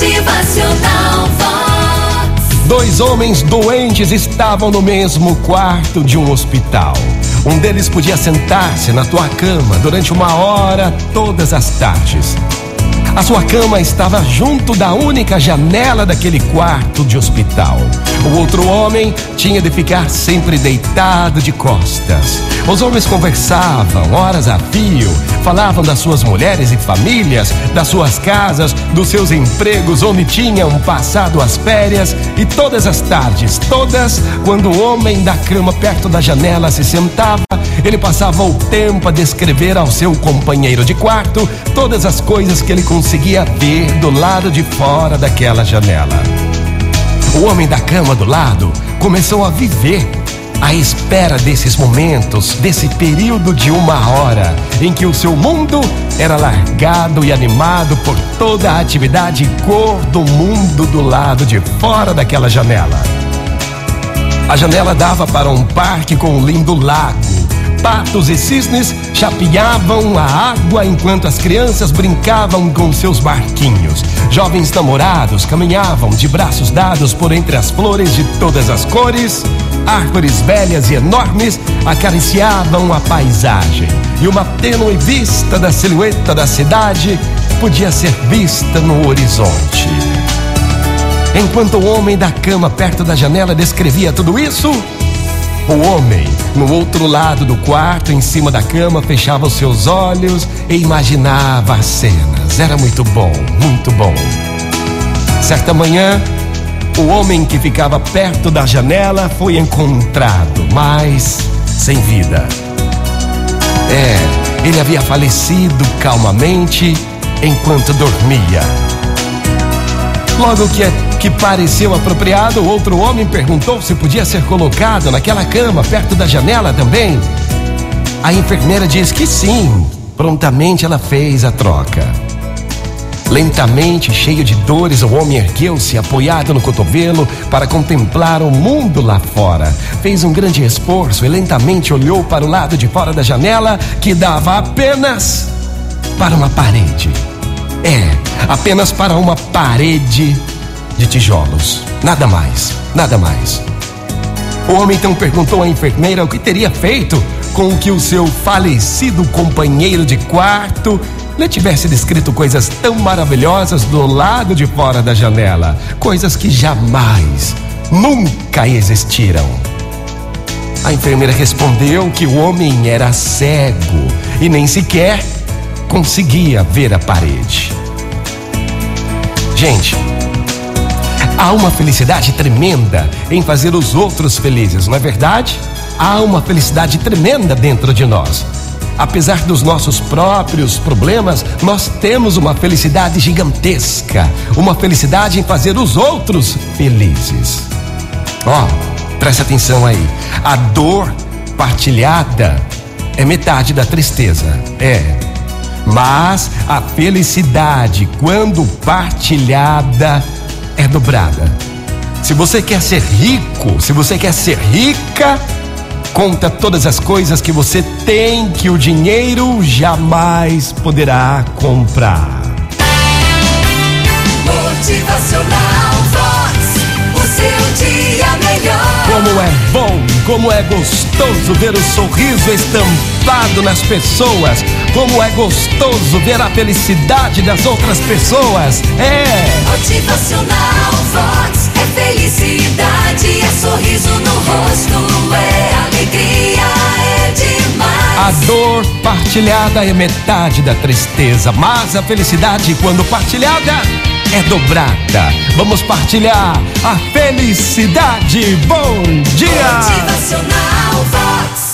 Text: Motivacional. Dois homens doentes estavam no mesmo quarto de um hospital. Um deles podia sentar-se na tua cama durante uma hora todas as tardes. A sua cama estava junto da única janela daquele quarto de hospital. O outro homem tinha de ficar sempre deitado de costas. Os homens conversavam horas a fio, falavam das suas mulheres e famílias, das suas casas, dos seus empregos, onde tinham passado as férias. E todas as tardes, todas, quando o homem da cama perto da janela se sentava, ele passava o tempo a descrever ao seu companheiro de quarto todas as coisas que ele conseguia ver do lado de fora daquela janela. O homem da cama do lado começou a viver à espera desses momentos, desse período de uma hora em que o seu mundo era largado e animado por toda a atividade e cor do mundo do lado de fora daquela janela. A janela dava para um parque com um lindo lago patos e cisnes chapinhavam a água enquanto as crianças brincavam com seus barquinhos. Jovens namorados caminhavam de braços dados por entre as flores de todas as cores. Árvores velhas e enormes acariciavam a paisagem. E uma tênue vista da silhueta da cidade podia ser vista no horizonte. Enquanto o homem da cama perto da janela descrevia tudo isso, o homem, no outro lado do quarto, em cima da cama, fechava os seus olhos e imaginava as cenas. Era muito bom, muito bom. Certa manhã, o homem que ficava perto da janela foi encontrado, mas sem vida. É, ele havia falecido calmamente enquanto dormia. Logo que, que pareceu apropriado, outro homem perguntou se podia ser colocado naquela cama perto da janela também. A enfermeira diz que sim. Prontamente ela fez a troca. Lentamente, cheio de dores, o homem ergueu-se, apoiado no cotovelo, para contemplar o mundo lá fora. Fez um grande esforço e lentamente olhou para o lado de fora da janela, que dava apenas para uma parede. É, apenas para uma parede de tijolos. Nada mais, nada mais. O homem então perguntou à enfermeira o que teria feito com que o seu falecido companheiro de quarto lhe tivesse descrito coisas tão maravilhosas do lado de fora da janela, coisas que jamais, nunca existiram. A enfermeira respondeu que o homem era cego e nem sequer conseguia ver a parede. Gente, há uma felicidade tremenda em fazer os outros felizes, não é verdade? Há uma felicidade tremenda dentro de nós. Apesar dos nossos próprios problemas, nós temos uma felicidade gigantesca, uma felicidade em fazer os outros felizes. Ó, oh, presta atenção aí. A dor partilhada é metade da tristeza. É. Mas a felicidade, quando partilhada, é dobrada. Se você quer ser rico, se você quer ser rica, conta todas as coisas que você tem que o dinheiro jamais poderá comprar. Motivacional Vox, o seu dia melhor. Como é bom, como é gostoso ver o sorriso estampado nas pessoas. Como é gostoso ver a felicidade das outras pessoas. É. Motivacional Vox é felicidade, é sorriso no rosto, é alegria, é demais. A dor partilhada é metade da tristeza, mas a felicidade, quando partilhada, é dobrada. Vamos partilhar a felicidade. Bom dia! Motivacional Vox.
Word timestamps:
Motivacional. 0.00 1.28
Dois 2.64 3.00
homens 3.00 3.42
doentes 3.42 4.10
estavam 4.10 4.70
no 4.70 4.80
mesmo 4.80 5.36
quarto 5.44 6.02
de 6.02 6.16
um 6.16 6.30
hospital. 6.30 6.94
Um 7.44 7.58
deles 7.58 7.86
podia 7.86 8.16
sentar-se 8.16 8.92
na 8.92 9.04
tua 9.04 9.28
cama 9.28 9.78
durante 9.80 10.10
uma 10.10 10.36
hora 10.36 10.90
todas 11.12 11.52
as 11.52 11.78
tardes. 11.78 12.34
A 13.16 13.22
sua 13.24 13.42
cama 13.42 13.80
estava 13.80 14.22
junto 14.24 14.74
da 14.74 14.94
única 14.94 15.38
janela 15.38 16.06
daquele 16.06 16.38
quarto 16.38 17.04
de 17.04 17.18
hospital. 17.18 17.76
O 18.24 18.38
outro 18.38 18.66
homem 18.66 19.12
tinha 19.36 19.60
de 19.60 19.68
ficar 19.68 20.08
sempre 20.08 20.56
deitado 20.56 21.42
de 21.42 21.50
costas. 21.50 22.40
Os 22.68 22.82
homens 22.82 23.06
conversavam 23.06 24.12
horas 24.12 24.46
a 24.46 24.58
fio, 24.58 25.10
falavam 25.42 25.82
das 25.82 25.98
suas 25.98 26.22
mulheres 26.22 26.70
e 26.70 26.76
famílias, 26.76 27.52
das 27.74 27.88
suas 27.88 28.18
casas, 28.18 28.72
dos 28.94 29.08
seus 29.08 29.32
empregos, 29.32 30.04
onde 30.04 30.24
tinham 30.24 30.70
passado 30.80 31.42
as 31.42 31.56
férias. 31.56 32.14
E 32.36 32.46
todas 32.46 32.86
as 32.86 33.00
tardes, 33.00 33.58
todas, 33.68 34.22
quando 34.44 34.70
o 34.70 34.82
homem 34.82 35.24
da 35.24 35.36
cama 35.36 35.72
perto 35.72 36.08
da 36.08 36.20
janela 36.20 36.70
se 36.70 36.84
sentava, 36.84 37.42
ele 37.84 37.96
passava 37.96 38.42
o 38.42 38.54
tempo 38.54 39.08
a 39.08 39.10
descrever 39.10 39.76
ao 39.78 39.90
seu 39.90 40.14
companheiro 40.16 40.84
de 40.84 40.94
quarto 40.94 41.48
todas 41.74 42.04
as 42.04 42.20
coisas 42.20 42.60
que 42.60 42.70
ele 42.70 42.82
conseguia 42.82 42.99
ver 43.58 43.90
do 44.00 44.10
lado 44.10 44.50
de 44.50 44.62
fora 44.62 45.16
daquela 45.16 45.64
janela. 45.64 46.22
O 47.34 47.44
homem 47.44 47.66
da 47.66 47.80
cama 47.80 48.14
do 48.14 48.24
lado 48.24 48.72
começou 48.98 49.44
a 49.44 49.50
viver 49.50 50.06
à 50.60 50.74
espera 50.74 51.38
desses 51.38 51.76
momentos, 51.76 52.54
desse 52.56 52.88
período 52.96 53.54
de 53.54 53.70
uma 53.70 54.08
hora 54.10 54.54
em 54.80 54.92
que 54.92 55.06
o 55.06 55.14
seu 55.14 55.34
mundo 55.34 55.80
era 56.18 56.36
largado 56.36 57.24
e 57.24 57.32
animado 57.32 57.96
por 58.04 58.18
toda 58.38 58.70
a 58.70 58.80
atividade 58.80 59.44
e 59.44 59.62
cor 59.62 59.96
do 60.06 60.20
mundo 60.20 60.86
do 60.86 61.00
lado 61.00 61.46
de 61.46 61.58
fora 61.80 62.12
daquela 62.12 62.50
janela. 62.50 63.02
A 64.48 64.56
janela 64.56 64.94
dava 64.94 65.26
para 65.26 65.48
um 65.48 65.64
parque 65.64 66.16
com 66.16 66.36
um 66.36 66.44
lindo 66.44 66.74
lago 66.74 67.39
patos 67.82 68.28
e 68.28 68.36
cisnes 68.36 68.94
chapinhavam 69.14 70.18
a 70.18 70.24
água 70.24 70.84
enquanto 70.84 71.26
as 71.26 71.38
crianças 71.38 71.90
brincavam 71.90 72.70
com 72.70 72.92
seus 72.92 73.18
barquinhos. 73.18 74.02
Jovens 74.30 74.70
namorados 74.72 75.44
caminhavam 75.44 76.10
de 76.10 76.28
braços 76.28 76.70
dados 76.70 77.12
por 77.12 77.32
entre 77.32 77.56
as 77.56 77.70
flores 77.70 78.14
de 78.14 78.24
todas 78.38 78.70
as 78.70 78.84
cores. 78.84 79.42
Árvores 79.86 80.40
velhas 80.42 80.90
e 80.90 80.94
enormes 80.94 81.58
acariciavam 81.84 82.92
a 82.92 83.00
paisagem. 83.00 83.88
E 84.20 84.28
uma 84.28 84.44
tênue 84.44 84.96
vista 84.96 85.58
da 85.58 85.72
silhueta 85.72 86.34
da 86.34 86.46
cidade 86.46 87.18
podia 87.60 87.90
ser 87.90 88.12
vista 88.28 88.80
no 88.80 89.08
horizonte. 89.08 89.88
Enquanto 91.34 91.78
o 91.78 91.86
homem 91.86 92.16
da 92.18 92.30
cama 92.30 92.68
perto 92.68 93.04
da 93.04 93.14
janela 93.14 93.54
descrevia 93.54 94.12
tudo 94.12 94.38
isso, 94.38 94.70
o 95.70 95.86
homem, 95.86 96.24
no 96.56 96.70
outro 96.72 97.06
lado 97.06 97.44
do 97.44 97.56
quarto, 97.58 98.12
em 98.12 98.20
cima 98.20 98.50
da 98.50 98.62
cama, 98.62 99.00
fechava 99.00 99.46
os 99.46 99.52
seus 99.52 99.86
olhos 99.86 100.46
e 100.68 100.76
imaginava 100.76 101.74
as 101.74 101.86
cenas. 101.86 102.58
Era 102.58 102.76
muito 102.76 103.04
bom, 103.04 103.32
muito 103.62 103.90
bom. 103.92 104.14
Certa 105.40 105.72
manhã, 105.72 106.20
o 106.98 107.06
homem 107.06 107.44
que 107.44 107.58
ficava 107.58 108.00
perto 108.00 108.50
da 108.50 108.66
janela 108.66 109.28
foi 109.28 109.56
encontrado, 109.56 110.66
mas 110.72 111.38
sem 111.66 112.00
vida. 112.00 112.46
É, 113.90 114.66
ele 114.66 114.80
havia 114.80 115.00
falecido 115.00 115.84
calmamente 116.00 116.94
enquanto 117.42 117.92
dormia. 117.94 118.62
Logo 120.38 120.68
que, 120.68 120.84
que 121.20 121.28
pareceu 121.28 121.94
apropriado, 121.94 122.66
outro 122.66 122.98
homem 122.98 123.26
perguntou 123.26 123.82
se 123.82 123.94
podia 123.94 124.24
ser 124.24 124.42
colocado 124.46 125.10
naquela 125.10 125.44
cama 125.44 125.84
perto 125.84 126.14
da 126.14 126.26
janela 126.26 126.72
também. 126.72 127.20
A 128.22 128.32
enfermeira 128.32 128.88
diz 128.88 129.12
que 129.12 129.26
sim. 129.26 129.86
Prontamente 130.16 130.84
ela 130.84 130.98
fez 130.98 131.44
a 131.44 131.52
troca. 131.52 132.10
Lentamente, 133.30 134.12
cheio 134.12 134.42
de 134.42 134.54
dores, 134.54 135.02
o 135.02 135.14
homem 135.14 135.36
ergueu-se, 135.36 135.96
apoiado 135.96 136.54
no 136.54 136.60
cotovelo, 136.60 137.28
para 137.50 137.66
contemplar 137.66 138.42
o 138.42 138.50
mundo 138.50 139.02
lá 139.02 139.20
fora. 139.20 139.66
Fez 140.02 140.24
um 140.24 140.32
grande 140.32 140.64
esforço 140.64 141.24
e 141.24 141.28
lentamente 141.28 141.92
olhou 141.92 142.24
para 142.24 142.44
o 142.44 142.48
lado 142.48 142.78
de 142.78 142.88
fora 142.88 143.12
da 143.12 143.22
janela, 143.22 143.78
que 144.00 144.14
dava 144.14 144.58
apenas 144.58 145.48
para 146.18 146.34
uma 146.34 146.48
parede. 146.48 147.10
É, 147.84 148.10
apenas 148.48 148.90
para 148.90 149.16
uma 149.16 149.36
parede 149.36 150.36
de 151.00 151.06
tijolos. 151.06 151.82
Nada 152.04 152.26
mais, 152.26 152.74
nada 152.94 153.16
mais. 153.16 153.62
O 154.68 154.74
homem 154.74 154.96
então 154.96 155.14
perguntou 155.14 155.62
à 155.62 155.68
enfermeira 155.68 156.22
o 156.22 156.28
que 156.28 156.38
teria 156.38 156.70
feito 156.70 157.20
com 157.54 157.76
que 157.76 157.90
o 157.90 157.98
seu 157.98 158.26
falecido 158.26 159.26
companheiro 159.28 160.04
de 160.04 160.18
quarto 160.18 161.00
lhe 161.38 161.48
tivesse 161.48 161.88
descrito 161.88 162.32
coisas 162.32 162.68
tão 162.82 162.94
maravilhosas 162.96 163.82
do 163.84 164.06
lado 164.06 164.54
de 164.54 164.66
fora 164.66 165.02
da 165.02 165.14
janela, 165.14 165.76
coisas 165.98 166.36
que 166.36 166.50
jamais, 166.50 167.56
nunca 167.90 168.68
existiram. 168.68 169.48
A 170.84 170.92
enfermeira 170.92 171.32
respondeu 171.32 172.10
que 172.10 172.26
o 172.26 172.36
homem 172.36 172.88
era 172.88 173.12
cego 173.12 174.06
e 174.40 174.48
nem 174.48 174.66
sequer 174.66 175.24
conseguia 175.88 176.62
ver 176.62 176.92
a 176.92 176.98
parede. 176.98 177.72
Gente, 179.56 179.96
há 181.40 181.52
uma 181.52 181.70
felicidade 181.70 182.32
tremenda 182.32 183.08
em 183.30 183.40
fazer 183.40 183.74
os 183.74 183.94
outros 183.94 184.36
felizes, 184.36 184.86
não 184.86 184.94
é 184.94 184.98
verdade? 184.98 185.58
Há 185.98 186.20
uma 186.20 186.42
felicidade 186.42 186.98
tremenda 186.98 187.54
dentro 187.54 187.94
de 187.94 188.04
nós. 188.04 188.44
Apesar 188.98 189.38
dos 189.44 189.62
nossos 189.62 189.98
próprios 189.98 190.76
problemas, 190.76 191.42
nós 191.62 191.90
temos 192.00 192.36
uma 192.36 192.54
felicidade 192.54 193.18
gigantesca, 193.18 194.30
uma 194.54 194.74
felicidade 194.74 195.40
em 195.40 195.42
fazer 195.42 195.78
os 195.78 195.96
outros 195.96 196.58
felizes. 196.76 197.62
Ó, 198.44 198.66
oh, 198.66 199.18
presta 199.18 199.42
atenção 199.42 199.86
aí. 199.86 200.06
A 200.44 200.56
dor 200.56 201.10
partilhada 201.56 202.60
é 203.16 203.24
metade 203.24 203.72
da 203.72 203.86
tristeza. 203.86 204.60
É. 204.78 205.18
Mas 205.86 206.50
a 206.68 206.82
felicidade, 206.82 208.06
quando 208.18 208.66
partilhada, 208.84 210.22
é 210.80 210.88
dobrada. 210.88 211.44
Se 212.22 212.32
você 212.32 212.62
quer 212.62 212.80
ser 212.80 213.02
rico, 213.02 213.80
se 213.80 213.92
você 213.92 214.16
quer 214.16 214.32
ser 214.32 214.58
rica, 214.58 215.38
conta 216.14 216.48
todas 216.48 216.86
as 216.86 216.98
coisas 216.98 217.40
que 217.40 217.52
você 217.52 217.82
tem 218.06 218.50
que 218.50 218.70
o 218.70 218.78
dinheiro 218.78 219.62
jamais 219.62 220.72
poderá 220.72 221.44
comprar. 221.56 222.40
Motivacional 224.46 225.92
Vox, 226.12 226.56
o 227.14 227.26
seu 227.26 227.86
dia 227.86 228.26
melhor. 228.38 229.04
Como 229.06 229.40
é 229.40 229.50
bom, 229.72 230.09
como 230.30 230.52
é 230.52 230.62
gostoso 230.62 231.52
ver 231.54 231.74
o 231.74 231.82
sorriso 231.82 232.52
estampado 232.52 233.62
nas 233.64 233.82
pessoas. 233.82 234.64
Como 234.94 235.20
é 235.20 235.28
gostoso 235.30 236.20
ver 236.20 236.40
a 236.40 236.48
felicidade 236.50 237.42
das 237.42 237.66
outras 237.66 237.98
pessoas. 237.98 238.80
É. 239.00 239.24
Motivacional 239.68 240.92
Vox 241.12 241.68
é 241.74 242.00
felicidade, 242.00 243.40
é 243.40 243.60
sorriso 243.60 244.08
no 244.20 244.34
rosto, 244.34 245.34
é 245.34 245.74
alegria, 245.88 246.62
é 247.02 247.32
demais. 247.32 248.18
A 248.18 248.46
dor 248.46 248.86
partilhada 249.02 249.84
é 249.84 249.92
metade 249.92 250.62
da 250.62 250.76
tristeza, 250.76 251.50
mas 251.50 251.96
a 251.96 252.04
felicidade, 252.04 252.76
quando 252.80 253.04
partilhada, 253.06 253.82
é 254.32 254.42
dobrada. 254.44 255.32
Vamos 255.56 255.82
partilhar 255.82 256.54
a 256.84 256.96
felicidade. 257.12 258.56
Bom 258.66 259.02
dia! 259.34 259.48
Motivacional 259.48 261.04
Vox. 261.10 261.69